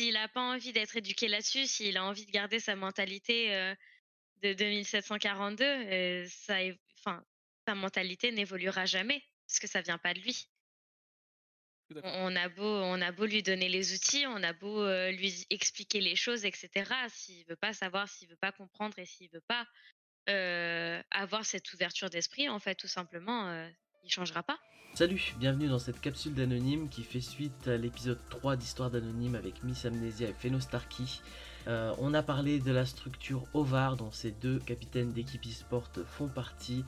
[0.00, 3.74] s'il a pas envie d'être éduqué là-dessus, s'il a envie de garder sa mentalité euh,
[4.42, 6.56] de 2742, euh, ça,
[6.98, 7.22] enfin,
[7.66, 10.48] sa mentalité n'évoluera jamais parce que ça vient pas de lui.
[12.02, 15.44] On a beau, on a beau lui donner les outils, on a beau euh, lui
[15.50, 16.90] expliquer les choses, etc.
[17.08, 19.66] S'il veut pas savoir, s'il veut pas comprendre et s'il veut pas
[21.10, 23.68] avoir cette ouverture d'esprit, en fait, tout simplement,
[24.04, 24.60] il changera pas.
[24.94, 29.62] Salut, bienvenue dans cette capsule d'Anonyme qui fait suite à l'épisode 3 d'Histoire d'Anonyme avec
[29.62, 31.22] Miss Amnesia et Phenostarky.
[31.66, 36.84] on a parlé de la structure OVAR dont ces deux capitaines d'équipe e-sport font partie.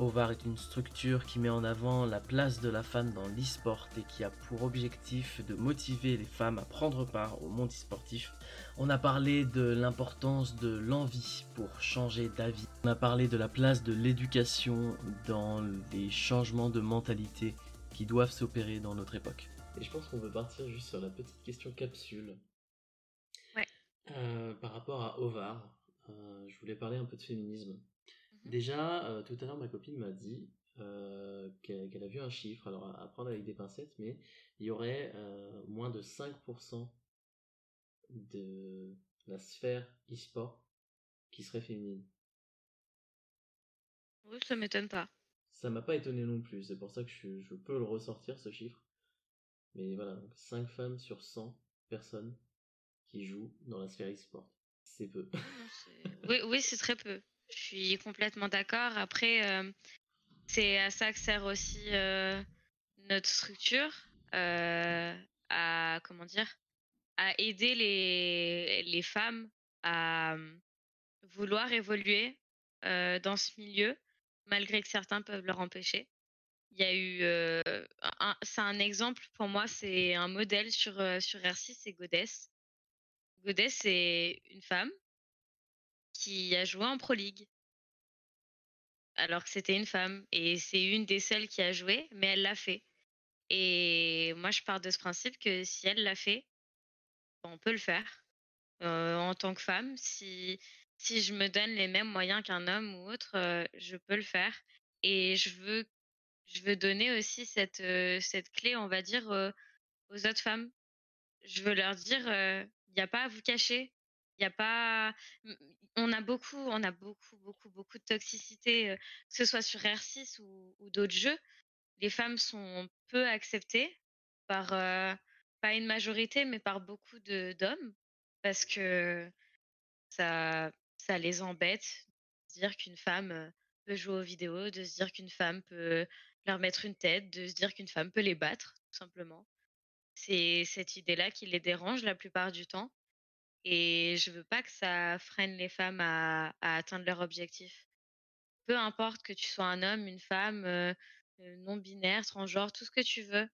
[0.00, 3.88] OVAR est une structure qui met en avant la place de la femme dans l'e-sport
[3.96, 8.32] et qui a pour objectif de motiver les femmes à prendre part au monde e-sportif.
[8.76, 12.66] On a parlé de l'importance de l'envie pour changer d'avis.
[12.82, 14.96] On a parlé de la place de l'éducation
[15.28, 15.62] dans
[15.92, 17.54] les changements de mentalité
[17.92, 19.48] qui doivent s'opérer dans notre époque.
[19.80, 22.36] Et je pense qu'on peut partir juste sur la petite question capsule.
[23.54, 23.66] Ouais.
[24.10, 25.68] Euh, par rapport à Ovar,
[26.08, 27.78] euh, je voulais parler un peu de féminisme.
[28.44, 28.50] Mhm.
[28.50, 30.48] Déjà, euh, tout à l'heure, ma copine m'a dit
[30.80, 34.18] euh, qu'elle a vu un chiffre, alors à, prendre avec des pincettes, mais
[34.60, 36.88] il y aurait euh, moins de 5%
[38.10, 38.94] de
[39.26, 40.62] la sphère e-sport
[41.30, 42.04] qui serait féminine.
[44.26, 45.08] Oui, ça m'étonne pas.
[45.50, 48.50] Ça m'a pas étonné non plus, c'est pour ça que je, peux le ressortir ce
[48.50, 48.82] chiffre.
[49.74, 51.56] Mais voilà, 5 femmes sur 100
[51.88, 52.36] personnes
[53.08, 54.48] qui jouent dans la sphère e-sport.
[54.82, 55.28] C'est peu.
[56.28, 57.20] oui, oui c'est très peu.
[57.50, 58.96] Je suis complètement d'accord.
[58.96, 59.70] Après, euh,
[60.46, 62.42] c'est à ça que sert aussi euh,
[63.08, 63.92] notre structure,
[64.34, 65.16] euh,
[65.50, 66.48] à comment dire,
[67.16, 69.48] à aider les, les femmes
[69.82, 70.36] à
[71.34, 72.38] vouloir évoluer
[72.82, 73.96] dans ce milieu,
[74.46, 76.08] malgré que certains peuvent leur empêcher.
[76.72, 77.62] Il y a eu,
[78.42, 82.50] c'est un exemple pour moi, c'est un modèle sur sur R6, c'est Godess.
[83.44, 84.90] Godess, c'est une femme
[86.14, 87.46] qui a joué en Pro League.
[89.16, 90.26] Alors que c'était une femme.
[90.32, 92.82] Et c'est une des seules qui a joué, mais elle l'a fait.
[93.50, 96.46] Et moi, je pars de ce principe que si elle l'a fait,
[97.42, 98.24] on peut le faire.
[98.80, 100.58] En tant que femme, si,
[100.96, 103.32] si je me donne les mêmes moyens qu'un homme ou autre,
[103.74, 104.54] je peux le faire.
[105.02, 105.88] Et je veux,
[106.46, 107.82] je veux donner aussi cette,
[108.22, 109.26] cette clé, on va dire,
[110.10, 110.70] aux autres femmes.
[111.42, 112.20] Je veux leur dire,
[112.88, 113.92] il n'y a pas à vous cacher.
[114.38, 115.14] Il a pas,
[115.96, 120.40] on a beaucoup, on a beaucoup, beaucoup, beaucoup de toxicité, que ce soit sur R6
[120.40, 121.38] ou, d'autres jeux.
[122.00, 123.96] Les femmes sont peu acceptées
[124.46, 124.68] par,
[125.60, 127.94] pas une majorité, mais par beaucoup d'hommes,
[128.42, 129.30] parce que
[130.10, 132.06] ça, ça les embête
[132.48, 133.52] de se dire qu'une femme
[133.84, 136.06] peut jouer aux vidéos, de se dire qu'une femme peut
[136.46, 139.46] leur mettre une tête, de se dire qu'une femme peut les battre, tout simplement.
[140.14, 142.92] C'est cette idée-là qui les dérange la plupart du temps.
[143.64, 147.86] Et je veux pas que ça freine les femmes à, atteindre leur objectif.
[148.66, 150.92] Peu importe que tu sois un homme, une femme, euh,
[151.40, 153.48] euh, non binaire, transgenre, tout ce que tu veux,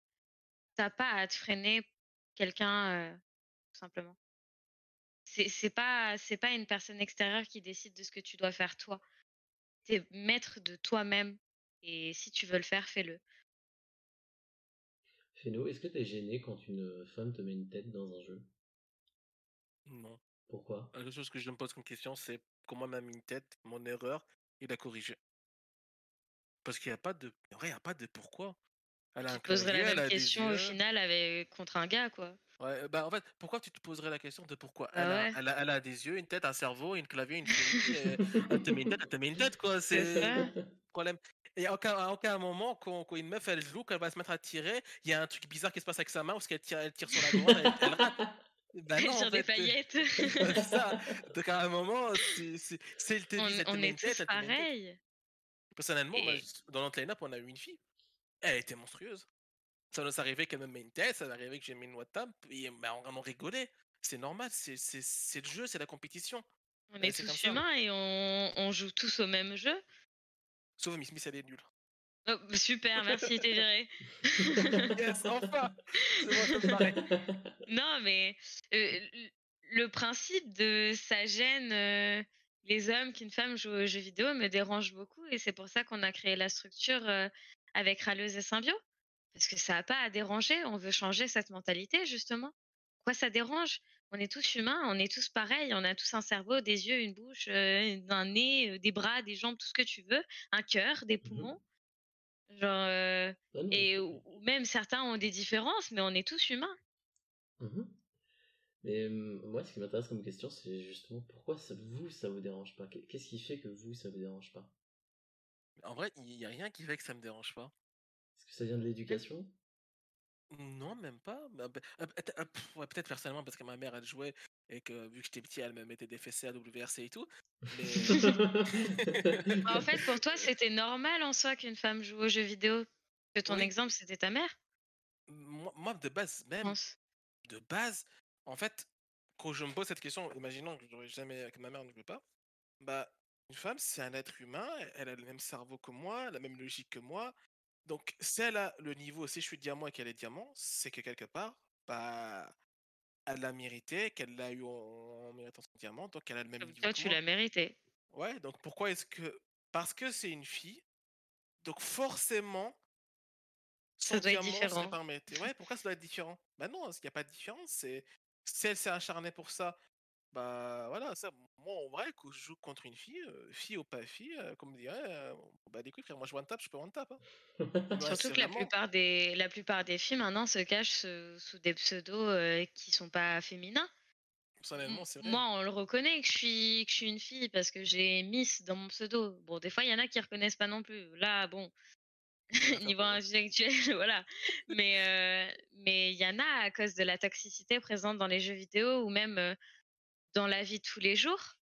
[0.75, 1.89] t'as pas à te freiner
[2.35, 3.17] quelqu'un euh,
[3.73, 4.17] tout simplement.
[5.25, 9.01] C'est pas pas une personne extérieure qui décide de ce que tu dois faire toi.
[9.89, 11.39] es maître de toi-même
[11.83, 13.21] et si tu veux le faire, fais-le.
[15.37, 18.23] Fais-nous, est-ce que tu es gêné quand une femme te met une tête dans un
[18.23, 18.43] jeu?
[19.87, 20.19] Non.
[20.49, 20.91] Pourquoi?
[20.95, 23.85] La chose que je me pose comme question, c'est comment m'a mis une tête, mon
[23.87, 24.27] erreur,
[24.61, 25.17] et la corriger.
[26.65, 27.33] Parce qu'il n'y a pas de.
[27.63, 28.57] il n'y a pas de pourquoi.
[29.15, 32.37] Elle a tu poserais la même question au final avec, contre un gars, quoi.
[32.61, 34.91] Ouais, bah en fait, pourquoi tu te poserais la question de pourquoi?
[34.93, 37.39] Ah elle, a, elle, a, elle, a, des yeux, une tête, un cerveau, une clavier,
[37.39, 38.17] une souris,
[38.51, 39.81] elle te met une tête, elle te met une tête, quoi.
[39.81, 40.53] C'est
[40.93, 41.17] problème.
[41.57, 44.11] Et à aucun, à aucun moment, quand, quand, une meuf elle joue, quand elle va
[44.11, 46.23] se mettre à tirer, il y a un truc bizarre qui se passe avec sa
[46.23, 48.21] main parce qu'elle tire, elle tire sur la droite, elle, elle rate.
[48.75, 49.99] Bah non, sur des paillettes.
[50.07, 51.01] c'est ça.
[51.35, 54.99] Donc à un moment, c'est le tennis, on, on est tous pareil.
[55.75, 56.19] Personnellement,
[56.69, 57.79] dans notre line-up, on a eu une fille.
[58.41, 59.29] Elle était monstrueuse.
[59.91, 61.95] Ça nous arrivait qu'elle me met une tête, ça nous arrivait que j'ai mis une
[61.95, 63.73] WhatsApp, et bah, on, on rigolait.
[64.03, 64.75] C'est normal, c'est
[65.35, 66.43] le jeu, c'est la compétition.
[66.93, 69.81] On est, tous humains et on, on, joue tous au même jeu.
[70.77, 71.63] Sauf Miss Miss, elle est nulle.
[72.29, 73.89] Oh, super, merci, t'es viré.
[74.99, 75.75] yes, enfin
[77.69, 78.37] Non, mais
[78.75, 79.01] euh,
[79.73, 82.23] le principe de ça gêne euh,
[82.65, 85.83] les hommes qu'une femme joue aux jeux vidéo me dérange beaucoup et c'est pour ça
[85.83, 87.29] qu'on a créé la structure euh,
[87.75, 88.75] avec Raleuse et Symbio.
[89.33, 92.53] Parce que ça n'a pas à déranger, on veut changer cette mentalité justement.
[93.05, 93.81] Quoi ça dérange?
[94.13, 97.01] On est tous humains, on est tous pareils, on a tous un cerveau, des yeux,
[97.01, 101.05] une bouche, un nez, des bras, des jambes, tout ce que tu veux, un cœur,
[101.07, 101.61] des mmh poumons.
[102.51, 103.33] Genre, euh,
[103.71, 106.77] et ou même certains ont des différences, mais on est tous humains.
[107.61, 108.01] Mmh
[108.85, 112.77] Mais moi, ce qui m'intéresse comme question, c'est justement pourquoi ça, vous, ça vous dérange
[112.77, 112.87] pas?
[113.09, 114.71] Qu'est-ce qui fait que vous, ça vous dérange pas?
[115.83, 117.71] En vrai, il n'y a rien qui fait que ça me dérange pas.
[118.37, 119.49] Est-ce que ça vient de l'éducation?
[120.59, 121.49] Non, même pas.
[121.51, 122.07] Bah, bah, euh,
[122.39, 124.35] euh, peut-être personnellement parce que ma mère, elle jouait
[124.71, 127.27] et que vu que j'étais petit, elle me mettait des fessées à WRC et tout.
[129.67, 132.85] en fait, pour toi, c'était normal en soi qu'une femme joue aux jeux vidéo.
[133.35, 134.59] Que ton exemple, c'était ta mère
[135.31, 136.75] moi, de base, même,
[137.49, 138.05] de base,
[138.47, 138.89] en fait,
[139.37, 142.23] quand je me pose cette question, imaginons que, jamais, que ma mère ne veut pas,
[142.81, 143.11] bah,
[143.49, 146.59] une femme, c'est un être humain, elle a le même cerveau que moi, la même
[146.59, 147.35] logique que moi.
[147.87, 150.91] Donc, si elle a le niveau, si je suis diamant et qu'elle est diamant, c'est
[150.91, 151.57] que quelque part,
[151.87, 152.55] bah,
[153.33, 156.65] elle l'a mérité, qu'elle l'a eu en, méritant son diamant, donc elle a le même
[156.65, 156.81] niveau.
[156.81, 157.77] Toi, tu l'as mérité.
[158.13, 159.41] Ouais, donc pourquoi est-ce que.
[159.73, 160.83] Parce que c'est une fille,
[161.65, 162.77] donc forcément,
[163.99, 164.91] ça doit être différent.
[165.41, 166.39] Ouais, pourquoi ça doit être différent?
[166.59, 167.71] Bah non, il n'y a pas de différence.
[167.71, 168.05] C'est...
[168.45, 169.79] Si elle s'est acharnée pour ça,
[170.33, 174.03] bah voilà, ça, moi en vrai, quand je joue contre une fille, fille ou pas
[174.03, 175.33] fille, comme dirait,
[175.73, 177.11] bah écoute frère, moi je one tap, je peux one tap.
[177.11, 177.19] Hein.
[178.01, 181.05] Surtout que la plupart des la plupart des filles maintenant se cachent
[181.39, 183.89] sous, des pseudos qui sont pas féminins.
[185.23, 188.23] Moi, on le reconnaît que je suis que je suis une fille parce que j'ai
[188.23, 189.33] Miss dans mon pseudo.
[189.47, 191.17] Bon, des fois, il y en a qui reconnaissent pas non plus.
[191.17, 191.73] Là, bon,
[192.85, 194.25] niveau intellectuel, voilà.
[194.69, 198.55] Mais mais il y en a à cause de la toxicité présente dans les jeux
[198.55, 199.57] vidéo ou même
[200.35, 201.57] dans la vie de tous les jours.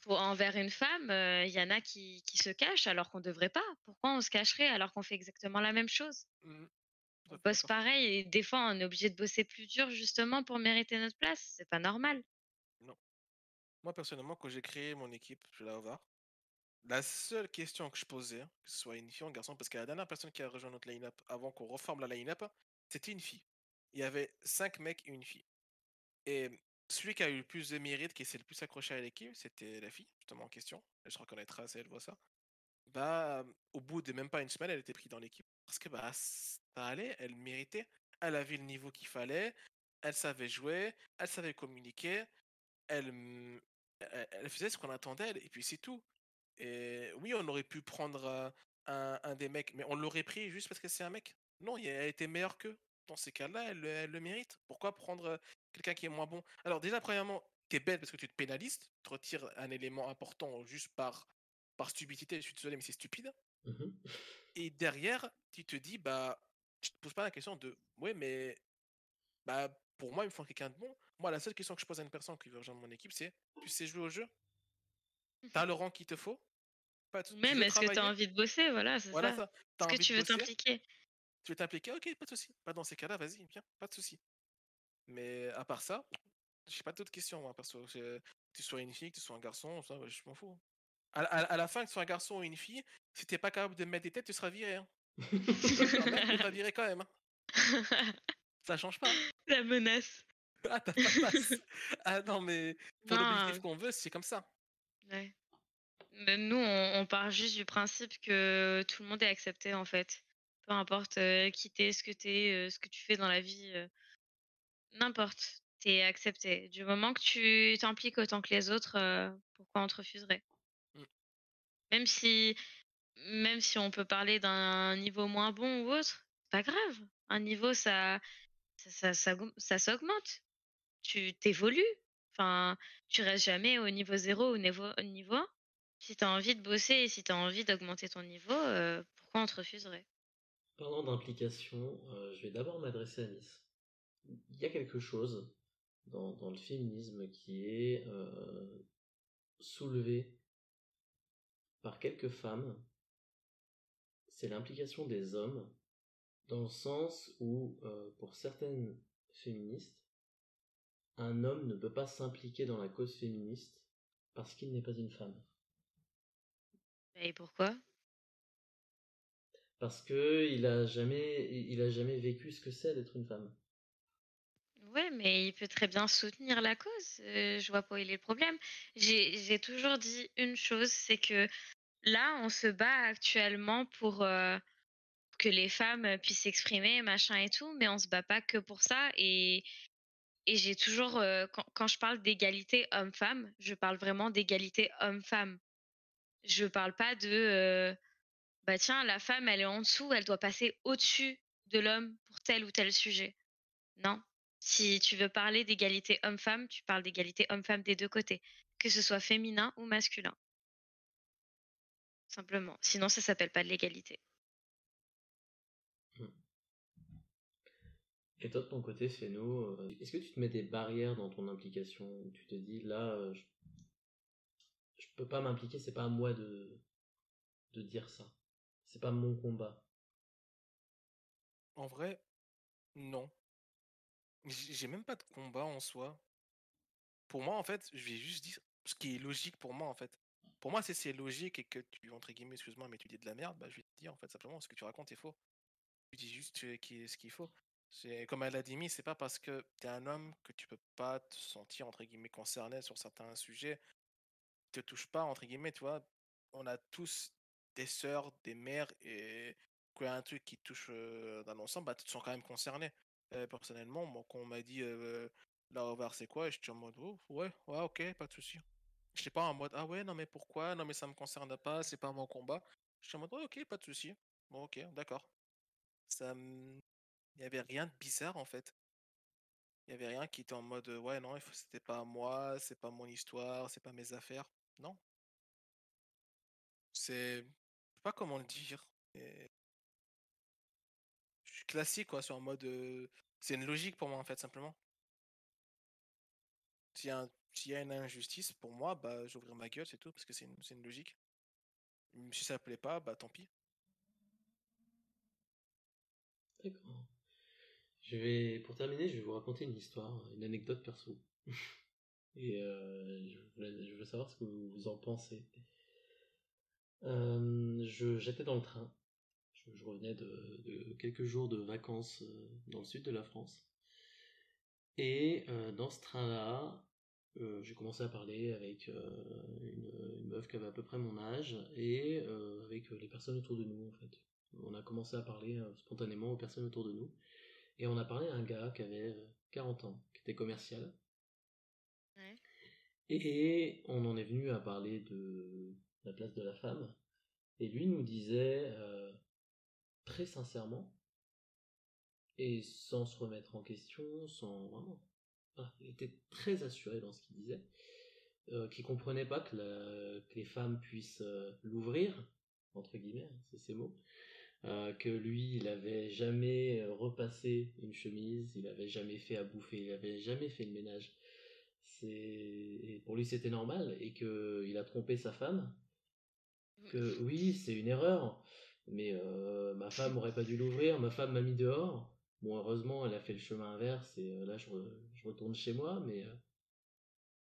[0.00, 1.10] Pour, envers une femme,
[1.46, 3.64] il y en a qui, qui se cachent alors qu'on ne devrait pas.
[3.84, 6.26] Pourquoi on se cacherait alors qu'on fait exactement la même chose?
[6.42, 6.66] Mmh.
[7.30, 10.58] On bosse pareil et des fois on est obligé de bosser plus dur justement pour
[10.58, 11.54] mériter notre place.
[11.56, 12.22] C'est pas normal.
[12.80, 12.96] Non.
[13.82, 16.00] Moi personnellement, quand j'ai créé mon équipe, je la voir.
[16.86, 19.70] La seule question que je posais, que ce soit une fille ou un garçon, parce
[19.70, 22.44] que la dernière personne qui a rejoint notre line-up avant qu'on reforme la line-up,
[22.90, 23.42] c'était une fille.
[23.94, 25.46] Il y avait cinq mecs et une fille.
[26.26, 26.50] Et
[26.94, 29.34] celui qui a eu le plus de mérite, qui s'est le plus accroché à l'équipe,
[29.36, 30.82] c'était la fille, justement en question.
[31.04, 32.16] Elle se reconnaîtra si elle voit ça.
[32.86, 35.46] Bah, au bout de même pas une semaine, elle était prise dans l'équipe.
[35.66, 37.86] Parce que bah, ça allait, elle méritait.
[38.20, 39.54] Elle avait le niveau qu'il fallait,
[40.02, 42.24] elle savait jouer, elle savait communiquer,
[42.86, 43.12] elle,
[44.30, 46.02] elle faisait ce qu'on attendait, et puis c'est tout.
[46.58, 48.52] Et oui, on aurait pu prendre
[48.86, 51.36] un, des mecs, mais on l'aurait pris juste parce que c'est un mec.
[51.60, 52.78] Non, elle était meilleure qu'eux.
[53.06, 54.58] Dans ces cas-là, elle, le mérite.
[54.66, 55.38] Pourquoi prendre
[55.74, 58.78] quelqu'un qui est moins bon Alors déjà, premièrement, t'es bête parce que tu te pénalises,
[58.78, 61.28] tu te retires un élément important juste par,
[61.76, 62.36] par stupidité.
[62.36, 63.32] Je suis désolé, mais c'est stupide.
[63.64, 63.84] Mmh
[64.56, 66.40] Et derrière, tu te dis, bah,
[66.80, 68.56] tu te poses pas la question de, ouais, mais
[69.46, 69.68] bah,
[69.98, 70.96] pour moi, il me faut quelqu'un de bon.
[71.18, 73.12] Moi, la seule question que je pose à une personne qui veut rejoindre mon équipe,
[73.12, 74.26] c'est, tu sais jouer au jeu?
[75.52, 76.40] T'as le rang qu'il te faut?
[77.36, 78.70] Même, est-ce que tu as envie de bosser?
[78.70, 79.50] Voilà, c'est ça.
[79.80, 80.82] Est-ce que tu veux t'impliquer?
[81.44, 81.92] Tu veux t'impliquer?
[81.92, 82.54] Ok, pas de souci.
[82.64, 84.18] Pas dans ces cas-là, vas-y, viens, pas de souci.
[85.06, 86.04] Mais à part ça,
[86.66, 87.84] j'ai pas d'autres questions, moi, perso.
[87.92, 88.20] Que
[88.52, 90.58] tu sois une fille, que tu sois un garçon, ça, je m'en fous.
[91.12, 93.76] À, la fin, que tu sois un garçon ou une fille, si t'es pas capable
[93.76, 94.76] de mettre des têtes, tu seras viré.
[94.76, 94.88] Hein.
[95.30, 97.02] tu seras viré quand même.
[97.02, 97.08] Hein.
[98.66, 99.10] Ça change pas.
[99.46, 100.24] La menace.
[100.70, 101.30] Ah, t'as pas
[102.06, 102.74] Ah non, mais
[103.06, 104.48] pour l'objectif qu'on veut, c'est comme ça.
[105.12, 105.30] Ouais.
[106.38, 110.24] nous, on, part juste du principe que tout le monde est accepté en fait.
[110.66, 111.18] Peu importe
[111.52, 113.74] qui t'es, ce que t'es, ce que tu fais dans la vie,
[114.94, 116.68] n'importe, t'es accepté.
[116.68, 118.96] Du moment que tu t'impliques autant que les autres,
[119.56, 120.42] pourquoi on te refuserait?
[120.94, 121.02] Mmh.
[121.92, 122.56] Même si,
[123.26, 127.00] même si on peut parler d'un niveau moins bon ou autre, pas grave.
[127.28, 128.20] Un niveau, ça,
[128.76, 130.42] ça, ça, ça s'augmente.
[131.02, 131.82] Tu t'évolues.
[132.32, 132.76] Enfin,
[133.08, 135.48] tu restes jamais au niveau 0 ou niveau, niveau 1.
[135.98, 139.02] Si tu as envie de bosser et si tu as envie d'augmenter ton niveau, euh,
[139.16, 140.04] pourquoi on te refuserait?
[140.76, 143.63] Parlant d'implication, euh, je vais d'abord m'adresser à Miss.
[144.28, 145.48] Il y a quelque chose
[146.06, 148.84] dans, le féminisme qui est euh,
[149.58, 150.32] soulevé
[151.82, 152.76] par quelques femmes.
[154.28, 155.68] C'est l'implication des hommes
[156.48, 157.78] dans le sens où,
[158.18, 158.96] pour certaines
[159.32, 159.96] féministes,
[161.16, 163.80] un homme ne peut pas s'impliquer dans la cause féministe
[164.34, 165.34] parce qu'il n'est pas une femme.
[167.16, 167.76] Et pourquoi?
[169.78, 173.50] Parce que il a jamais, il a jamais vécu ce que c'est d'être une femme.
[174.92, 177.20] Ouais, mais il peut très bien soutenir la cause.
[177.20, 178.56] Euh, je vois pas où il est le problème.
[178.96, 181.48] J'ai toujours dit une chose, c'est que
[182.04, 184.58] là, on se bat actuellement pour euh,
[185.38, 188.82] que les femmes puissent s'exprimer, machin et tout, mais on se bat pas que pour
[188.82, 189.10] ça.
[189.16, 189.64] Et
[190.46, 191.22] et j'ai toujours,
[191.72, 195.58] quand, je parle d'égalité homme-femme, je parle vraiment d'égalité homme-femme.
[196.44, 197.96] Je parle pas de,
[198.66, 202.40] bah tiens, la femme, elle est en dessous, elle doit passer au-dessus de l'homme pour
[202.42, 203.34] tel ou tel sujet.
[204.04, 204.20] Non,
[204.66, 208.40] Si tu veux parler d'égalité homme-femme, tu parles d'égalité homme-femme des deux côtés,
[208.78, 210.34] que ce soit féminin ou masculin.
[212.28, 212.78] Simplement.
[212.80, 214.18] Sinon, ça s'appelle pas de l'égalité.
[216.18, 216.30] Hmm.
[218.40, 221.28] Et toi, de ton côté, nous, euh, est-ce que tu te mets des barrières dans
[221.28, 223.42] ton implication Tu te dis, là, euh, je,
[224.96, 226.80] je peux pas m'impliquer, c'est pas à moi de,
[227.74, 228.26] de dire ça.
[228.86, 229.84] C'est pas mon combat.
[231.76, 232.18] En vrai,
[232.94, 233.30] non.
[234.44, 236.18] J'ai même pas de combat en soi.
[237.28, 239.94] Pour moi, en fait, je vais juste dire ce qui est logique pour moi, en
[239.94, 240.18] fait.
[240.60, 243.26] Pour moi, si c'est logique et que tu, entre guillemets, excuse-moi, mais tu dis de
[243.26, 245.16] la merde, bah, je vais te dire, en fait, simplement, ce que tu racontes est
[245.16, 245.34] faux.
[246.10, 247.50] Tu dis juste ce qu'il faut.
[248.28, 250.78] Comme elle a dit, c'est pas parce que tu es un homme que tu peux
[250.96, 253.80] pas te sentir, entre guillemets, concerné sur certains sujets.
[254.72, 256.06] Te touche pas, entre guillemets, tu vois.
[256.52, 257.32] On a tous
[257.76, 259.56] des sœurs, des mères, et
[259.96, 262.42] qu'il y a un truc qui touche dans l'ensemble, bah, tu te sens quand même
[262.42, 262.92] concerné.
[263.50, 264.82] Personnellement, moi, quand on m'a dit
[265.70, 268.58] la revoir c'est quoi, je suis en mode oh, ouais, ouais, ok, pas de souci.
[269.14, 271.56] Je sais pas en mode ah ouais, non mais pourquoi, non mais ça me concerne
[271.56, 272.62] pas, c'est pas mon combat.
[273.00, 274.14] Je suis en mode ouais, ok, pas de souci.
[274.50, 275.22] Bon, ok, d'accord.
[276.08, 278.74] Ça, il y avait rien de bizarre en fait.
[279.86, 282.90] Il y avait rien qui était en mode ouais, non, c'était pas moi, c'est pas
[282.90, 284.44] mon histoire, c'est pas mes affaires.
[284.78, 284.96] Non.
[286.92, 288.82] C'est, je sais pas comment le dire
[291.66, 292.64] classique, quoi, sur un mode.
[293.40, 294.74] C'est une logique pour moi, en fait, simplement.
[296.94, 300.24] S'il y, y, a une injustice, pour moi, bah, j'ouvrirai ma gueule, c'est tout, parce
[300.24, 301.16] que c'est une, logique.
[302.32, 303.48] Si ça plaît pas, bah tant pis.
[306.62, 307.04] D'accord.
[308.00, 311.18] Je vais, pour terminer, je vais vous raconter une histoire, une anecdote perso.
[312.36, 315.44] Et je, veux, savoir ce que vous en pensez.
[317.02, 317.84] Euh,
[318.18, 318.90] j'étais dans le train
[319.72, 323.64] je, revenais de, quelques jours de vacances euh, dans le sud de la France.
[324.96, 326.84] Et euh, dans ce train-là,
[327.40, 331.56] euh, j'ai commencé à parler avec une, meuf qui avait à peu près mon âge
[331.76, 332.20] et
[332.66, 334.20] avec les personnes autour de nous en fait.
[334.62, 337.10] On a commencé à parler spontanément aux personnes autour de nous
[337.78, 339.16] et on a parlé à un gars qui avait
[339.50, 340.92] 40 ans, qui était commercial.
[343.10, 346.88] Et on en est venu à parler de la place de la femme.
[347.60, 348.72] Et lui nous disait,
[350.04, 350.90] très sincèrement
[352.38, 355.00] et sans se remettre en question, sans vraiment.
[355.80, 357.60] il était très assuré dans ce qu'il disait,
[358.52, 362.26] euh, qui comprenait pas que, les femmes puissent euh, l'ouvrir
[362.74, 363.96] entre guillemets, hein, c'est ces mots,
[364.64, 369.82] euh, que lui, il avait jamais repassé une chemise, il avait jamais fait à bouffer,
[369.82, 371.14] il avait jamais fait le ménage.
[371.84, 375.72] C'est pour lui c'était normal et que il a trompé sa femme.
[376.86, 378.42] Que oui, c'est une erreur,
[378.88, 382.10] mais euh, ma femme aurait pas dû l'ouvrir, ma femme m'a mis dehors.
[382.42, 384.68] Bon, heureusement, elle a fait le chemin inverse et euh, là, je,
[385.26, 386.34] retourne chez moi, mais euh,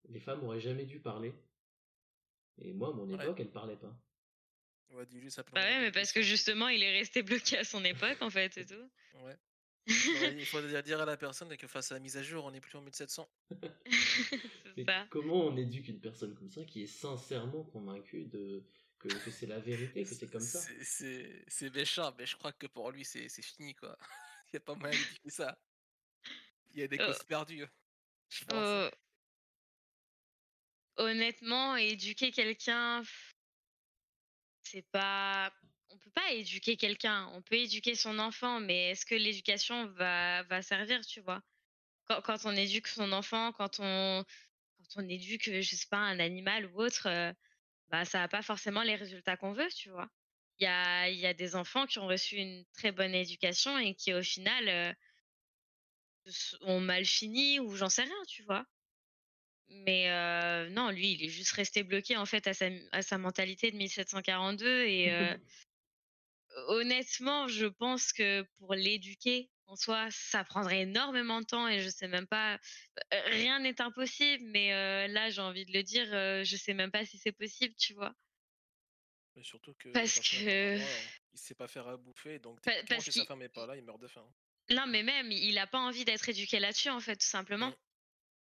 [0.09, 1.33] les femmes auraient jamais dû parler.
[2.59, 3.95] Et moi, à mon époque, elles parlaient pas.
[4.89, 7.83] Ouais, dis ça bah ouais, mais parce que justement, il est resté bloqué à son
[7.83, 8.89] époque, en fait, et tout.
[9.23, 9.37] Ouais.
[10.37, 12.59] il faut dire à la personne que face à la mise à jour, on est
[12.59, 13.29] plus en 1700.
[15.09, 18.63] Comment on éduque une personne comme ça qui est sincèrement convaincue de,
[18.99, 20.59] que, c'est la vérité, que c'est comme ça.
[20.81, 23.97] C'est méchant, mais je crois que pour lui, c'est fini, quoi.
[24.47, 25.57] Il n'y a pas moyen de ça.
[26.73, 27.65] Il y a des causes perdues,
[28.29, 28.91] je pense.
[30.97, 33.03] honnêtement, éduquer quelqu'un,
[34.63, 35.51] c'est pas.
[35.89, 37.27] On peut pas éduquer quelqu'un.
[37.33, 41.41] On peut éduquer son enfant, mais est-ce que l'éducation va, va servir, tu vois?
[42.05, 44.23] Quand, quand, on éduque son enfant, quand on,
[44.77, 47.33] quand on éduque, je sais pas, un animal ou autre,
[47.89, 50.09] bah, ça n'a pas forcément les résultats qu'on veut, tu vois.
[50.59, 53.93] Il y a, y a des enfants qui ont reçu une très bonne éducation et
[53.93, 54.95] qui, au final,
[56.61, 58.65] ont mal fini ou j'en sais rien, tu vois.
[59.69, 60.09] Mais
[60.69, 63.77] non, lui, il est juste resté bloqué en fait à sa, à sa mentalité de
[63.77, 65.11] 1742 et
[66.67, 71.89] honnêtement, je pense que pour l'éduquer en soi, ça prendrait énormément de temps et je
[71.89, 72.59] sais même pas.
[73.11, 77.17] Rien n'est impossible, mais là, j'ai envie de le dire, je sais même pas si
[77.17, 78.13] c'est possible, tu vois?
[79.35, 79.89] Mais surtout que.
[79.89, 80.77] Parce que.
[80.77, 83.83] il sait pas faire à bouffer, donc parce que sa femme est pas là, il
[83.83, 84.27] meurt de faim.
[84.69, 87.69] Non, mais même, il a pas envie d'être éduqué là-dessus, en fait, tout simplement.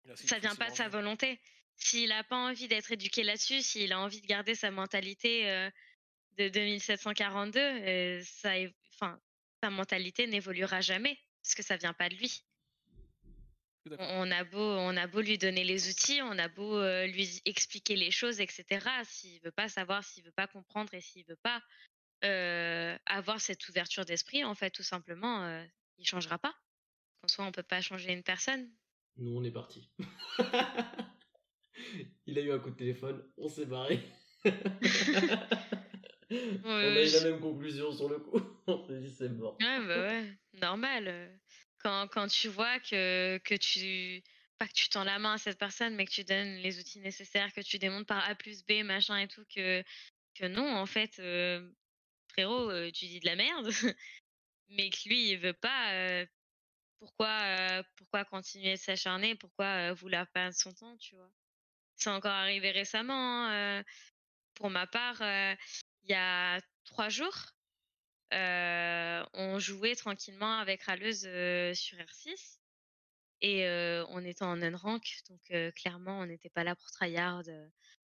[0.04, 0.16] Mmh.
[0.16, 1.40] Ça vient pas de sa volonté.
[1.76, 5.70] S'il a pas envie d'être éduqué là-dessus, s'il a envie de garder sa mentalité
[6.36, 8.52] de 2742, ça,
[8.94, 9.20] enfin,
[9.62, 12.42] sa mentalité n'évoluera jamais parce que ça vient pas de lui.
[13.98, 17.96] On a beau, on a beau lui donner les outils, on a beau lui expliquer
[17.96, 18.86] les choses, etc.
[19.04, 21.60] S'il veut pas savoir, s'il veut pas comprendre et s'il veut pas
[23.06, 25.64] avoir cette ouverture d'esprit, en fait, tout simplement,
[25.98, 26.54] il changera pas.
[27.20, 28.70] qu'en soi, on peut pas changer une personne.
[29.16, 29.90] Nous, on est parti.
[32.26, 34.00] Il a eu un coup de téléphone, on s'est barré.
[36.64, 38.40] on a eu la même conclusion sur le coup.
[38.66, 39.56] on s'est dit c'est mort.
[39.60, 41.38] Ouais, bah ouais, normal.
[41.78, 44.22] Quand, quand tu vois que, que tu.
[44.58, 47.00] Pas que tu tends la main à cette personne, mais que tu donnes les outils
[47.00, 49.82] nécessaires, que tu démontres par A plus B, machin et tout, que,
[50.34, 51.68] que non, en fait, euh,
[52.28, 53.70] frérot, euh, tu dis de la merde.
[54.68, 56.24] mais que lui, il veut pas.
[57.00, 61.30] pourquoi, pourquoi continuer de s'acharner Pourquoi vouloir perdre son temps, tu vois
[61.96, 63.48] C'est encore arrivé récemment.
[63.48, 63.82] Hein,
[64.54, 65.20] pour ma part,
[66.02, 67.52] il y a trois jours,
[68.30, 71.22] on jouait tranquillement avec Raleuse
[71.74, 72.58] sur R6
[73.40, 73.66] et
[74.08, 77.42] on était en unrank, donc clairement on n'était pas là pour tryhard.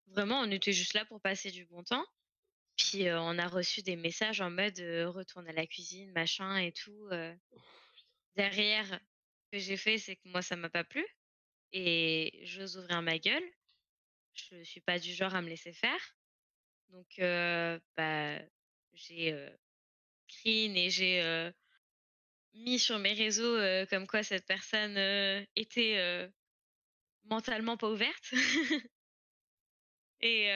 [0.06, 2.06] vraiment, on était juste là pour passer du bon temps.
[2.76, 4.78] Puis on a reçu des messages en mode
[5.14, 7.08] retourne à la cuisine, machin et tout.
[8.36, 11.06] Derrière, ce que j'ai fait, c'est que moi ça m'a pas plu
[11.72, 13.44] et j'ose ouvrir ma gueule.
[14.34, 16.16] Je suis pas du genre à me laisser faire.
[16.94, 17.18] Donc
[17.96, 18.38] bah
[18.92, 19.36] j'ai
[20.28, 21.52] screen et j'ai
[22.54, 23.58] mis sur mes réseaux
[23.90, 24.96] comme quoi cette personne
[25.56, 26.30] était
[27.24, 28.32] mentalement pas ouverte.
[30.20, 30.54] et,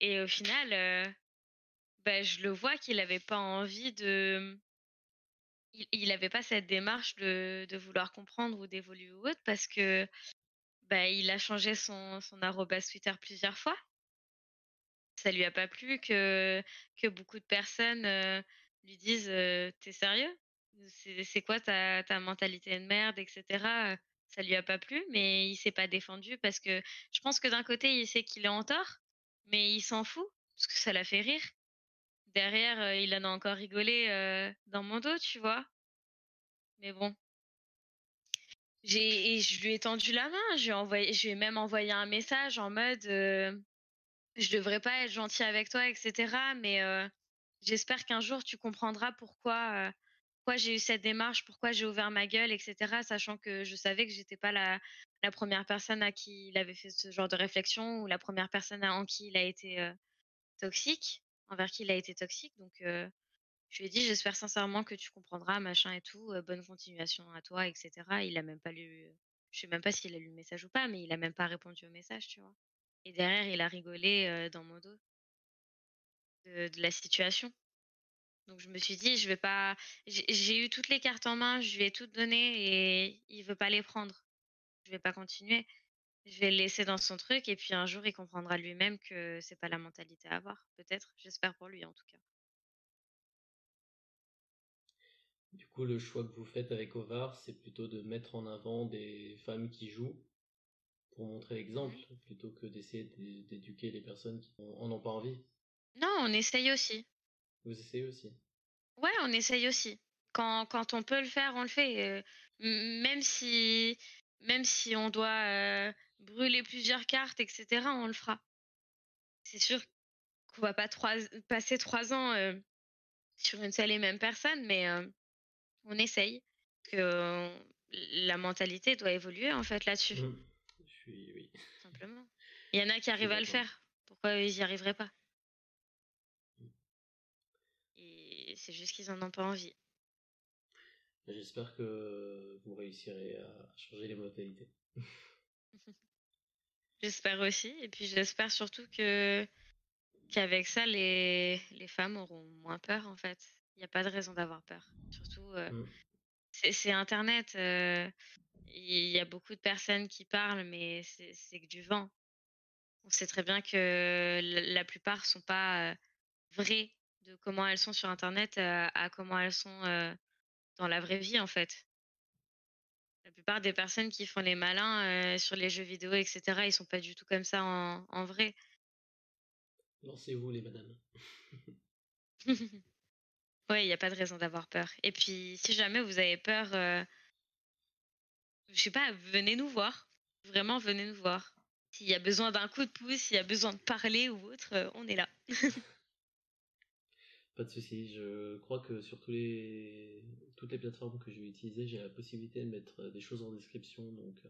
[0.00, 1.14] et au final,
[2.04, 4.58] bah, je le vois qu'il n'avait pas envie de.
[5.92, 10.06] Il n'avait pas cette démarche de, de, vouloir comprendre ou d'évoluer ou autre parce que
[10.88, 12.42] bah, il a changé son, son
[12.90, 13.76] Twitter plusieurs fois.
[15.22, 16.62] Ça lui a pas plu que,
[17.00, 18.06] que beaucoup de personnes
[18.84, 19.26] lui disent
[19.80, 20.38] T'es sérieux?
[20.88, 23.96] C'est quoi ta, ta mentalité de merde, etc
[24.30, 26.80] ça lui a pas plu, mais il s'est pas défendu parce que
[27.12, 28.98] je pense que d'un côté, il sait qu'il est en tort,
[29.46, 31.42] mais il s'en fout parce que ça l'a fait rire.
[32.28, 35.64] Derrière, il en a encore rigolé dans mon dos, tu vois.
[36.78, 37.14] Mais bon.
[38.82, 42.58] J'ai, je lui ai tendu la main, je lui ai, envoyé, même envoyé un message
[42.58, 43.04] en mode
[44.40, 46.34] je devrais pas être gentil avec toi, etc.
[46.56, 46.80] Mais
[47.62, 49.92] j'espère qu'un jour tu comprendras pourquoi
[50.40, 53.02] pourquoi j'ai eu cette démarche, pourquoi j'ai ouvert ma gueule, etc.
[53.02, 54.80] Sachant que je savais que j'étais pas la,
[55.32, 58.82] première personne à qui il avait fait ce genre de réflexion ou la première personne
[58.82, 59.92] en qui il a été euh,
[60.58, 62.54] toxique, envers qui il a été toxique.
[62.58, 63.06] Donc, euh,
[63.68, 66.32] je lui ai dit, j'espère sincèrement que tu comprendras, machin et tout.
[66.32, 67.90] Euh, bonne continuation à toi, etc.
[68.24, 69.12] Il a même pas lu,
[69.50, 71.34] je sais même pas s'il a lu le message ou pas, mais il a même
[71.34, 72.54] pas répondu au message, tu vois.
[73.04, 74.98] Et derrière, il a rigolé dans mon dos
[76.46, 77.52] de la situation.
[78.46, 79.76] Donc je me suis dit, je vais pas.
[80.06, 83.54] J'ai eu toutes les cartes en main, je lui ai toutes données et il veut
[83.54, 84.24] pas les prendre.
[84.84, 85.66] Je vais pas continuer.
[86.26, 89.38] Je vais le laisser dans son truc et puis un jour il comprendra lui-même que
[89.40, 90.66] c'est pas la mentalité à avoir.
[90.76, 92.18] Peut-être, j'espère pour lui en tout cas.
[95.52, 98.84] Du coup, le choix que vous faites avec Ovar, c'est plutôt de mettre en avant
[98.84, 100.16] des femmes qui jouent
[101.20, 103.04] pour montrer l'exemple, plutôt que d'essayer
[103.50, 105.38] d'éduquer les personnes qui en ont pas envie.
[105.96, 107.06] Non, on essaye aussi.
[107.62, 108.32] Vous essayez aussi
[108.96, 110.00] Ouais, on essaye aussi.
[110.32, 112.24] Quand, quand on peut le faire, on le fait.
[112.58, 113.98] même si
[114.40, 118.40] même si on doit brûler plusieurs cartes, etc., on le fera.
[119.44, 119.78] C'est sûr
[120.54, 120.88] qu'on va pas
[121.48, 122.34] passer trois ans
[123.36, 124.88] sur une seule et même personne, mais
[125.84, 126.42] on essaye.
[126.84, 127.50] Que
[127.90, 130.22] la mentalité doit évoluer en fait là-dessus.
[130.22, 130.49] Mmh.
[131.06, 131.50] Oui.
[131.82, 132.26] Simplement.
[132.72, 133.82] Il y en a qui arrivent à le faire.
[134.06, 135.10] Pourquoi ils n'y arriveraient pas?
[138.56, 139.74] C'est juste qu'ils en ont pas envie.
[141.26, 144.68] J'espère que vous réussirez à changer les modalités.
[147.02, 149.46] j'espère aussi, et puis j'espère surtout que
[150.30, 153.38] qu'avec ça, les, les femmes auront moins peur en fait.
[153.76, 154.92] Il n'y a pas de raison d'avoir peur.
[155.10, 155.88] Surtout, euh, mmh.
[156.52, 157.52] c'est Internet.
[157.54, 158.10] Euh,
[158.74, 162.10] il y a beaucoup de personnes qui parlent, mais c'est que du vent.
[163.04, 165.94] On sait très bien que la, plupart sont pas euh,
[166.52, 166.90] vraies
[167.26, 170.16] de comment elles sont sur Internet à, comment elles sont
[170.76, 171.86] dans la vraie vie, en fait.
[173.24, 176.84] La plupart des personnes qui font les malins sur les jeux vidéo, etc., ils sont
[176.84, 178.54] pas du tout comme ça en, vrai.
[180.02, 180.96] Lancez-vous, les madames.
[183.70, 184.90] ouais, il n'y a pas de raison d'avoir peur.
[185.02, 186.68] Et puis, si jamais vous avez peur,
[188.72, 190.08] je sais pas, venez nous voir.
[190.44, 191.54] Vraiment, venez nous voir.
[191.90, 194.38] S'il y a besoin d'un coup de pouce, s'il y a besoin de parler ou
[194.52, 195.28] autre, on est là.
[197.56, 198.08] Pas de souci.
[198.08, 200.22] Je crois que sur tous les...
[200.56, 203.42] toutes les plateformes que je vais utiliser, j'ai la possibilité de mettre euh, des choses
[203.42, 204.48] en description, donc euh,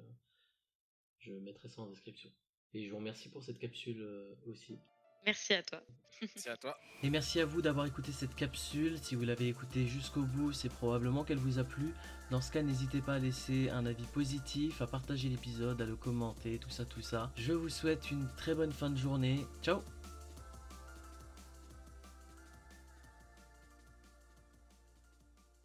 [1.19, 2.31] je mettrai ça en description.
[2.73, 4.79] Et je vous remercie pour cette capsule euh, aussi.
[5.27, 5.81] Merci à toi.
[6.21, 6.77] Merci à toi.
[7.03, 8.99] Et merci à vous d'avoir écouté cette capsule.
[9.01, 11.95] Si vous l'avez écoutée jusqu'au bout, c'est probablement qu'elle vous a plu.
[12.31, 15.97] Dans ce cas, n'hésitez pas à laisser un avis positif, à partager l'épisode, à le
[15.97, 17.33] commenter, tout ça, tout ça.
[17.37, 19.47] Je vous souhaite une très bonne fin de journée.
[19.63, 19.83] Ciao